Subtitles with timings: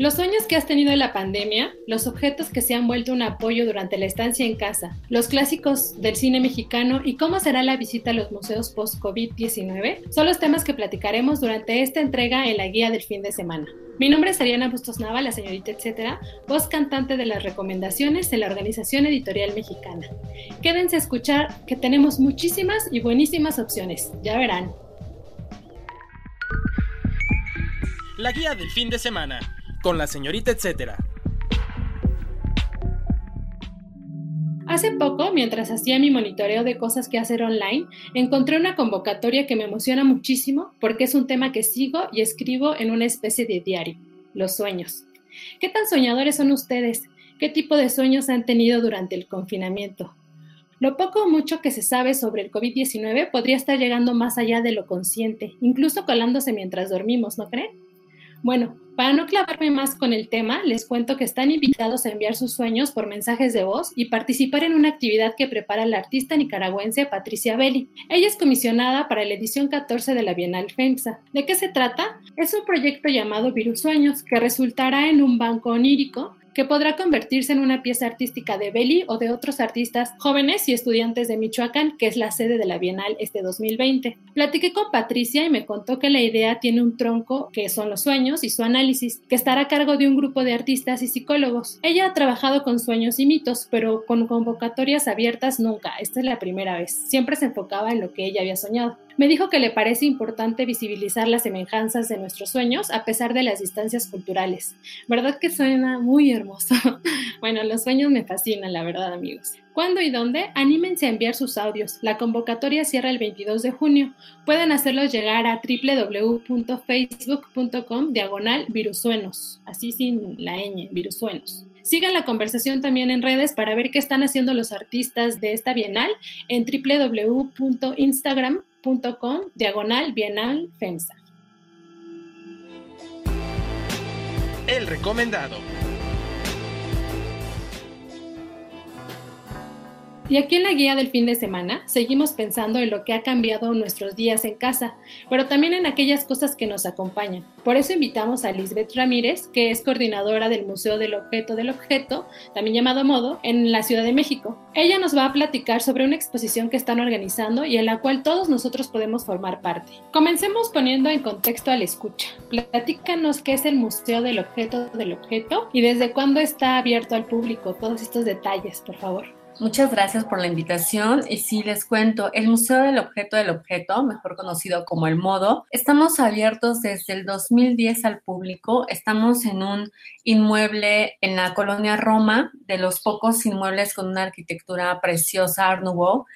[0.00, 3.20] Los sueños que has tenido en la pandemia, los objetos que se han vuelto un
[3.20, 7.76] apoyo durante la estancia en casa, los clásicos del cine mexicano y cómo será la
[7.76, 12.68] visita a los museos post-COVID-19 son los temas que platicaremos durante esta entrega en la
[12.68, 13.66] guía del fin de semana.
[13.98, 18.38] Mi nombre es Ariana Bustos Nava, la señorita etcétera, voz cantante de las recomendaciones de
[18.38, 20.08] la Organización Editorial Mexicana.
[20.62, 24.72] Quédense a escuchar que tenemos muchísimas y buenísimas opciones, ya verán.
[28.16, 30.96] La guía del fin de semana con la señorita etcétera.
[34.70, 39.56] Hace poco, mientras hacía mi monitoreo de cosas que hacer online, encontré una convocatoria que
[39.56, 43.58] me emociona muchísimo porque es un tema que sigo y escribo en una especie de
[43.58, 43.96] diario,
[44.32, 45.06] los sueños.
[45.58, 47.02] ¿Qué tan soñadores son ustedes?
[47.40, 50.14] ¿Qué tipo de sueños han tenido durante el confinamiento?
[50.78, 54.62] Lo poco o mucho que se sabe sobre el COVID-19 podría estar llegando más allá
[54.62, 57.72] de lo consciente, incluso colándose mientras dormimos, ¿no creen?
[58.42, 62.36] Bueno, para no clavarme más con el tema, les cuento que están invitados a enviar
[62.36, 66.36] sus sueños por mensajes de voz y participar en una actividad que prepara la artista
[66.36, 67.88] nicaragüense Patricia Belli.
[68.08, 71.20] Ella es comisionada para la edición 14 de la Bienal FEMSA.
[71.32, 72.20] ¿De qué se trata?
[72.36, 77.52] Es un proyecto llamado Virus Sueños, que resultará en un banco onírico que podrá convertirse
[77.52, 81.96] en una pieza artística de Belli o de otros artistas jóvenes y estudiantes de Michoacán,
[81.96, 84.18] que es la sede de la Bienal este 2020.
[84.34, 88.02] Platiqué con Patricia y me contó que la idea tiene un tronco que son los
[88.02, 91.78] sueños y su análisis, que estará a cargo de un grupo de artistas y psicólogos.
[91.82, 95.92] Ella ha trabajado con sueños y mitos, pero con convocatorias abiertas nunca.
[96.00, 96.92] Esta es la primera vez.
[97.08, 98.98] Siempre se enfocaba en lo que ella había soñado.
[99.16, 103.42] Me dijo que le parece importante visibilizar las semejanzas de nuestros sueños a pesar de
[103.42, 104.76] las distancias culturales.
[105.08, 106.74] ¿Verdad que suena muy hermoso?
[107.40, 109.52] bueno, los sueños me fascinan, la verdad, amigos.
[109.72, 110.50] ¿Cuándo y dónde?
[110.54, 111.98] Anímense a enviar sus audios.
[112.02, 114.12] La convocatoria cierra el 22 de junio.
[114.44, 121.66] Pueden hacerlos llegar a www.facebook.com diagonal virusuenos, así sin la ñ, virusuenos.
[121.82, 125.72] Sigan la conversación también en redes para ver qué están haciendo los artistas de esta
[125.72, 126.10] bienal
[126.48, 131.14] en www.instagram.com com diagonal bienal FEMSA.
[134.66, 135.56] El recomendado.
[140.30, 143.22] Y aquí en la guía del fin de semana seguimos pensando en lo que ha
[143.24, 144.94] cambiado nuestros días en casa,
[145.28, 147.44] pero también en aquellas cosas que nos acompañan.
[147.64, 152.28] Por eso invitamos a Lisbeth Ramírez, que es coordinadora del Museo del Objeto del Objeto,
[152.54, 154.56] también llamado Modo, en la Ciudad de México.
[154.74, 158.22] Ella nos va a platicar sobre una exposición que están organizando y en la cual
[158.22, 159.94] todos nosotros podemos formar parte.
[160.12, 162.28] Comencemos poniendo en contexto a la escucha.
[162.50, 167.24] Platícanos qué es el Museo del Objeto del Objeto y desde cuándo está abierto al
[167.24, 167.74] público.
[167.74, 169.39] Todos estos detalles, por favor.
[169.60, 171.22] Muchas gracias por la invitación.
[171.28, 175.66] Y sí les cuento, el Museo del Objeto del Objeto, mejor conocido como el Modo,
[175.70, 179.92] estamos abiertos desde el 2010 al público, estamos en un
[180.24, 185.84] inmueble en la colonia Roma, de los pocos inmuebles con una arquitectura preciosa Art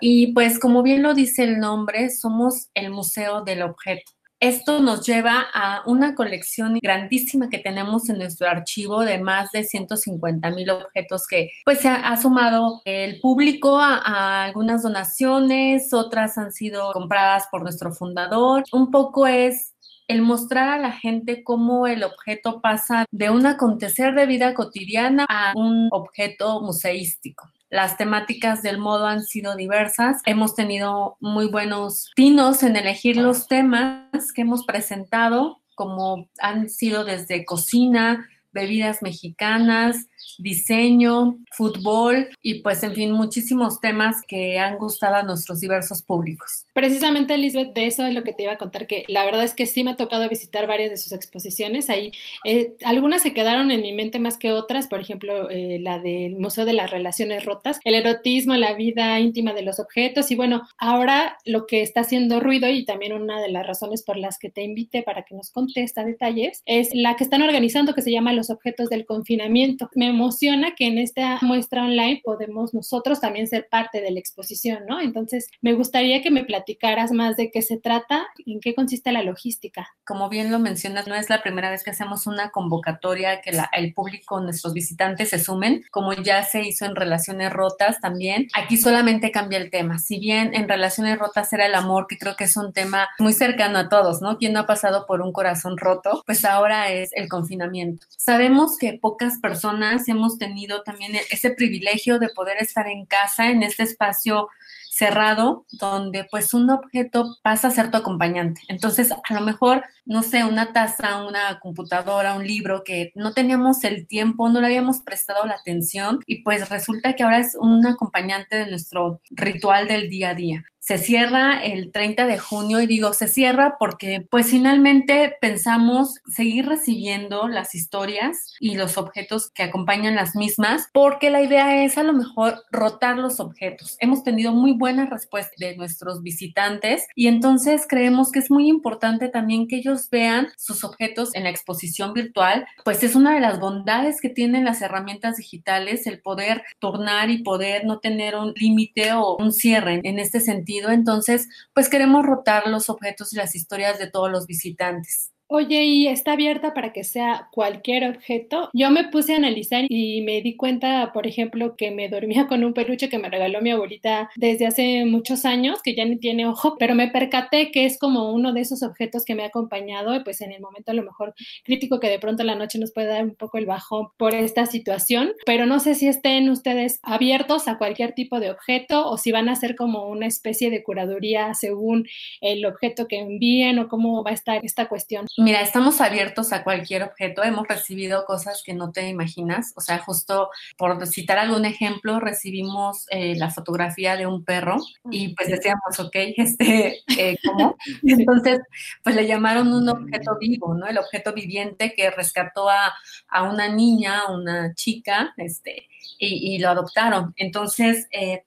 [0.03, 4.13] y pues como bien lo dice el nombre, somos el Museo del Objeto.
[4.45, 9.65] Esto nos lleva a una colección grandísima que tenemos en nuestro archivo de más de
[9.65, 16.37] 150 mil objetos que pues se ha, sumado el público a, a, algunas donaciones, otras
[16.37, 18.65] han sido compradas por nuestro fundador.
[18.71, 19.73] Un poco es
[20.09, 25.25] el mostrar a la gente cómo el objeto pasa de un acontecer de vida cotidiana
[25.27, 27.51] a un objeto museístico.
[27.75, 30.23] Las temáticas del modo han sido diversas.
[30.27, 37.05] Hemos tenido muy buenos pinos en elegir los temas que hemos presentado, como han sido
[37.05, 40.07] desde cocina, bebidas mexicanas,
[40.39, 46.67] diseño, fútbol y pues en fin muchísimos temas que han gustado a nuestros diversos públicos.
[46.73, 49.55] Precisamente Elizabeth, de eso es lo que te iba a contar, que la verdad es
[49.55, 52.13] que sí me ha tocado visitar varias de sus exposiciones, ahí
[52.45, 56.37] eh, algunas se quedaron en mi mente más que otras, por ejemplo eh, la del
[56.37, 60.63] Museo de las Relaciones Rotas, el erotismo, la vida íntima de los objetos y bueno,
[60.79, 64.51] ahora lo que está haciendo ruido y también una de las razones por las que
[64.51, 68.33] te invité para que nos contesta detalles es la que están organizando que se llama
[68.33, 69.91] Los Objetos del Confinamiento.
[69.95, 74.85] Me emociona que en esta muestra online podemos nosotros también ser parte de la exposición,
[74.89, 75.01] ¿no?
[75.01, 79.23] Entonces, me gustaría que me platicaras más de qué se trata, en qué consiste la
[79.23, 79.89] logística.
[80.05, 83.93] Como bien lo mencionas, no es la primera vez que hacemos una convocatoria que el
[83.93, 88.49] público, nuestros visitantes se sumen, como ya se hizo en Relaciones Rotas también.
[88.55, 89.99] Aquí solamente cambia el tema.
[89.99, 93.33] Si bien en Relaciones Rotas era el amor, que creo que es un tema muy
[93.33, 94.39] cercano a todos, ¿no?
[94.39, 96.23] ¿Quién no ha pasado por un corazón roto?
[96.27, 98.07] Pues ahora es el confinamiento.
[98.17, 103.63] Sabemos que pocas personas hemos tenido también ese privilegio de poder estar en casa, en
[103.63, 104.49] este espacio
[104.95, 108.61] cerrado donde pues un objeto pasa a ser tu acompañante.
[108.69, 113.83] Entonces, a lo mejor, no sé, una taza, una computadora, un libro que no teníamos
[113.83, 117.85] el tiempo, no le habíamos prestado la atención y pues resulta que ahora es un
[117.87, 122.87] acompañante de nuestro ritual del día a día se cierra el 30 de junio y
[122.87, 129.63] digo se cierra porque pues finalmente pensamos seguir recibiendo las historias y los objetos que
[129.63, 133.97] acompañan las mismas porque la idea es a lo mejor rotar los objetos.
[133.99, 139.31] Hemos tenido muy buenas respuestas de nuestros visitantes y entonces creemos que es muy importante
[139.31, 143.59] también que ellos vean sus objetos en la exposición virtual, pues es una de las
[143.59, 149.15] bondades que tienen las herramientas digitales el poder tornar y poder no tener un límite
[149.15, 153.99] o un cierre en este sentido entonces, pues queremos rotar los objetos y las historias
[153.99, 155.34] de todos los visitantes.
[155.57, 158.71] Oye, ¿y está abierta para que sea cualquier objeto?
[158.73, 162.65] Yo me puse a analizar y me di cuenta, por ejemplo, que me dormía con
[162.65, 166.49] un peluche que me regaló mi abuelita desde hace muchos años, que ya ni tiene
[166.49, 170.17] ojo, pero me percaté que es como uno de esos objetos que me ha acompañado,
[170.17, 172.93] y pues en el momento a lo mejor crítico que de pronto la noche nos
[172.93, 176.99] puede dar un poco el bajón por esta situación, pero no sé si estén ustedes
[177.05, 180.83] abiertos a cualquier tipo de objeto o si van a ser como una especie de
[180.83, 182.09] curaduría según
[182.41, 185.27] el objeto que envíen o cómo va a estar esta cuestión.
[185.45, 187.43] Mira, estamos abiertos a cualquier objeto.
[187.45, 189.75] Hemos recibido cosas que no te imaginas.
[189.77, 190.49] O sea, justo
[190.79, 194.79] por citar algún ejemplo, recibimos eh, la fotografía de un perro
[195.11, 197.77] y pues decíamos, ok, este, eh, ¿cómo?
[198.03, 198.61] Entonces,
[199.03, 200.87] pues le llamaron un objeto vivo, ¿no?
[200.87, 202.95] El objeto viviente que rescató a,
[203.29, 205.89] a una niña, una chica, este,
[206.19, 207.35] y, y lo adoptaron.
[207.37, 208.45] Entonces, eh,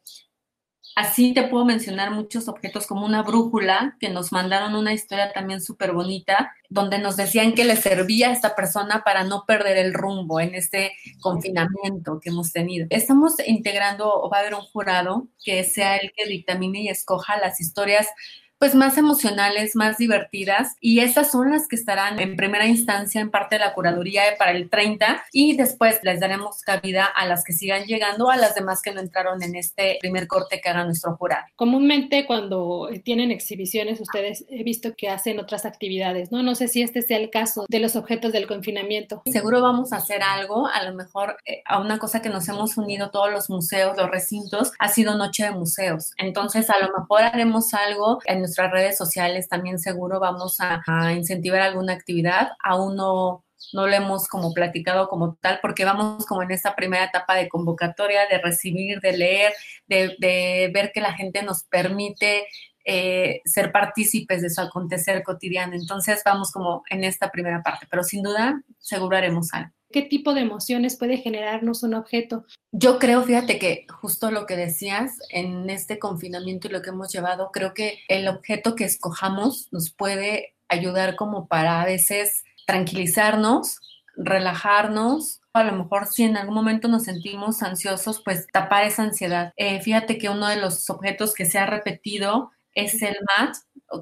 [0.98, 5.62] Así te puedo mencionar muchos objetos como una brújula, que nos mandaron una historia también
[5.62, 9.94] súper bonita, donde nos decían que le servía a esta persona para no perder el
[9.94, 12.88] rumbo en este confinamiento que hemos tenido.
[12.90, 17.38] Estamos integrando, o va a haber un jurado que sea el que dictamine y escoja
[17.38, 18.08] las historias
[18.60, 23.30] pues más emocionales, más divertidas y esas son las que estarán en primera instancia en
[23.30, 27.54] parte de la curaduría para el 30 y después les daremos cabida a las que
[27.54, 31.16] sigan llegando, a las demás que no entraron en este primer corte que haga nuestro
[31.16, 31.46] jurado.
[31.56, 36.42] Comúnmente cuando tienen exhibiciones ustedes he visto que hacen otras actividades, ¿no?
[36.44, 39.22] No sé si este sea el caso de los objetos del confinamiento.
[39.32, 42.78] Seguro vamos a hacer algo, a lo mejor eh, a una cosa que nos hemos
[42.78, 46.12] unido todos los museos, los recintos, ha sido Noche de Museos.
[46.18, 50.82] Entonces a lo mejor haremos algo en nuestras redes sociales también seguro vamos a,
[51.14, 52.52] incentivar alguna actividad.
[52.64, 57.04] Aún no, no lo hemos como platicado como tal, porque vamos como en esta primera
[57.04, 59.54] etapa de convocatoria, de recibir, de leer,
[59.88, 62.48] de, ver que la gente nos permite
[62.86, 65.74] eh, ser partícipes de su acontecer cotidiano.
[65.76, 69.77] Entonces vamos como en esta primera parte, pero sin duda seguro haremos algo.
[69.92, 72.46] ¿Qué tipo de emociones puede generarnos un objeto?
[72.72, 77.12] Yo creo, fíjate que justo lo que decías en este confinamiento y lo que hemos
[77.12, 83.80] llevado, creo que el objeto que escojamos nos puede ayudar como para a veces tranquilizarnos,
[84.18, 89.54] relajarnos, a lo mejor si en algún momento nos sentimos ansiosos, pues tapar esa ansiedad.
[89.56, 93.56] Eh, fíjate que uno de los objetos que se ha repetido es el mat,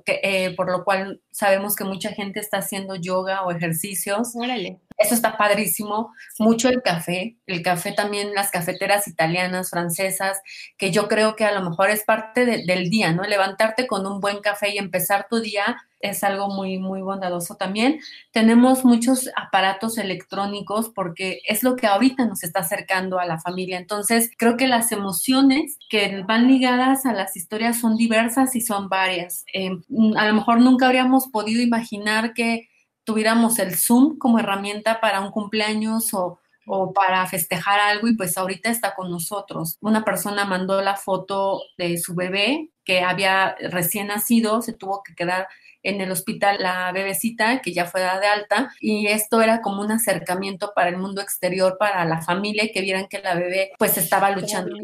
[0.08, 4.36] eh, por lo cual sabemos que mucha gente está haciendo yoga o ejercicios.
[4.36, 4.80] Órale.
[4.98, 6.14] Eso está padrísimo.
[6.40, 10.42] Mucho el café, el café también, las cafeteras italianas, francesas,
[10.78, 13.24] que yo creo que a lo mejor es parte del día, ¿no?
[13.24, 15.78] Levantarte con un buen café y empezar tu día
[16.10, 18.00] es algo muy, muy bondadoso también.
[18.32, 23.78] Tenemos muchos aparatos electrónicos porque es lo que ahorita nos está acercando a la familia.
[23.78, 28.90] Entonces, creo que las emociones que van ligadas a las historias son diversas y son
[28.90, 29.46] varias.
[29.54, 29.72] Eh,
[30.16, 32.70] a lo mejor nunca habríamos podido imaginar que
[33.04, 38.38] tuviéramos el Zoom como herramienta para un cumpleaños o, o para festejar algo y pues
[38.38, 39.78] ahorita está con nosotros.
[39.82, 45.16] Una persona mandó la foto de su bebé que había recién nacido, se tuvo que
[45.16, 45.48] quedar
[45.86, 49.82] en el hospital la bebecita que ya fue dada de alta y esto era como
[49.82, 53.98] un acercamiento para el mundo exterior, para la familia que vieran que la bebé pues
[53.98, 54.76] estaba luchando.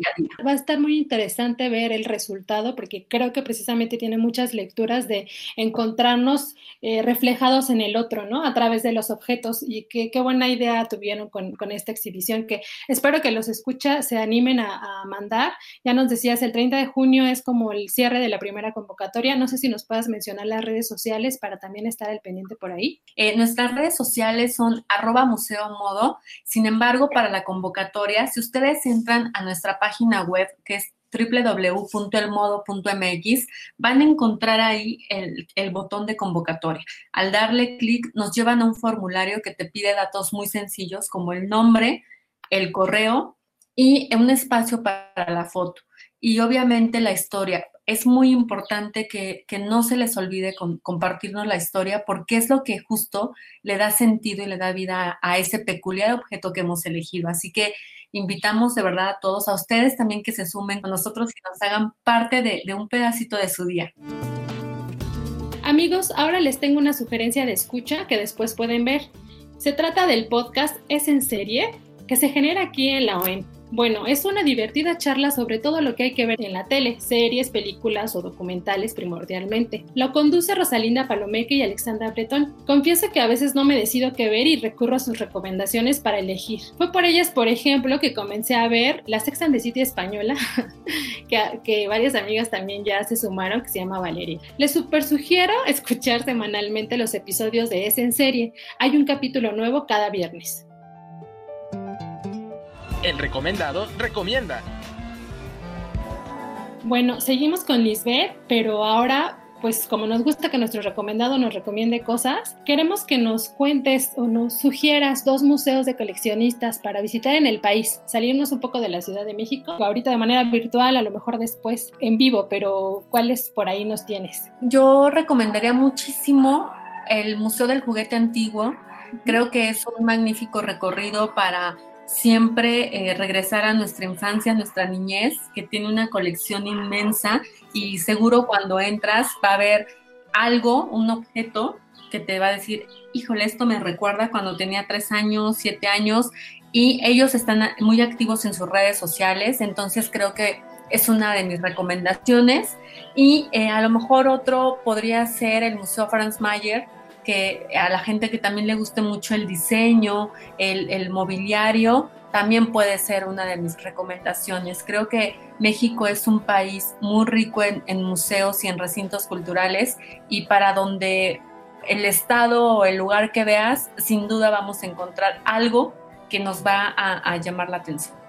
[0.46, 5.08] Va a estar muy interesante ver el resultado porque creo que precisamente tiene muchas lecturas
[5.08, 5.28] de
[5.58, 8.46] encontrarnos eh, reflejados en el otro, ¿no?
[8.46, 12.48] A través de los objetos y qué, qué buena idea tuvieron con, con, esta exhibición
[12.48, 15.54] que espero que los escucha se animen a, a, mandar.
[15.84, 19.36] Ya nos decías, el 30 de junio es como el cierre de la primera convocatoria.
[19.36, 22.72] No sé si nos puedas mencionar las redes sociales para también estar al pendiente por
[22.72, 23.02] ahí.
[23.16, 26.20] Eh, nuestras redes sociales son arroba museo modo.
[26.44, 33.48] Sin embargo, para la convocatoria, si ustedes entran a nuestra página web, que es www.elmodo.mx,
[33.78, 36.84] van a encontrar ahí el, el, botón de convocatoria.
[37.12, 41.34] Al darle clic, nos llevan a un formulario que te pide datos muy sencillos como
[41.34, 42.06] el nombre,
[42.50, 43.38] el correo
[43.76, 45.82] y un espacio para la foto.
[46.20, 47.66] Y obviamente la historia.
[47.92, 52.64] Es muy importante que, que no se les olvide compartirnos la historia porque es lo
[52.64, 56.62] que justo le da sentido y le da vida a, a ese peculiar objeto que
[56.62, 57.28] hemos elegido.
[57.28, 57.74] Así que
[58.14, 61.62] invitamos de verdad a todos, a ustedes también que se sumen con nosotros y nos
[61.62, 63.92] hagan parte de, de un pedacito de su día.
[65.62, 69.02] Amigos, ahora les tengo una sugerencia de escucha que después pueden ver.
[69.58, 71.72] Se trata del podcast Es en serie
[72.08, 73.46] que se genera aquí en la OEM.
[73.74, 77.00] Bueno, es una divertida charla sobre todo lo que hay que ver en la tele,
[77.00, 79.86] series, películas o documentales primordialmente.
[79.96, 82.54] Lo conduce Rosalinda Palomeque y Alexandra Bretón.
[82.68, 86.20] Confieso que a veces no me decido qué ver y recurro a sus recomendaciones para
[86.20, 86.60] elegir.
[86.78, 90.36] Fue por ellas, por ejemplo, que comencé a ver la Sex and the City española,
[91.30, 94.40] que, que, varias amigas también ya se sumaron, que se llama Valeria.
[94.58, 98.52] Les super sugiero escuchar semanalmente los episodios de Es en serie.
[98.80, 100.66] Hay un capítulo nuevo cada viernes.
[103.04, 104.62] El recomendado recomienda.
[106.84, 112.02] Bueno, seguimos con Lisbeth, pero ahora, pues como nos gusta que nuestro recomendado nos recomiende
[112.02, 117.48] cosas, queremos que nos cuentes o nos sugieras dos museos de coleccionistas para visitar en
[117.48, 121.02] el país, salirnos un poco de la Ciudad de México, ahorita de manera virtual, a
[121.02, 124.52] lo mejor después en vivo, pero ¿cuáles por ahí nos tienes?
[124.62, 126.72] Yo recomendaría muchísimo
[127.10, 128.76] el Museo del Juguete Antiguo.
[129.26, 134.88] Creo que es un magnífico recorrido para siempre eh, regresar a nuestra infancia, a nuestra
[134.88, 137.42] niñez, que tiene una colección inmensa
[137.74, 139.88] y seguro cuando entras va a haber
[140.34, 141.78] algo, un objeto
[142.12, 146.30] que te va a decir, híjole, esto me recuerda cuando tenía tres años, siete años,
[146.74, 151.44] y ellos están muy activos en sus redes sociales, entonces creo que es una de
[151.44, 152.78] mis recomendaciones.
[153.16, 156.86] Y eh, a lo mejor otro podría ser el Museo Franz Mayer,
[157.24, 162.98] que a la gente que también le guste mucho el diseño, el, mobiliario, también puede
[162.98, 164.84] ser una de mis recomendaciones.
[164.86, 169.98] Creo que México es un país muy rico en, museos y en recintos culturales
[170.30, 171.42] y para donde
[171.88, 175.94] el estado o el lugar que veas, sin duda vamos a encontrar algo
[176.30, 178.21] que nos va a llamar la atención.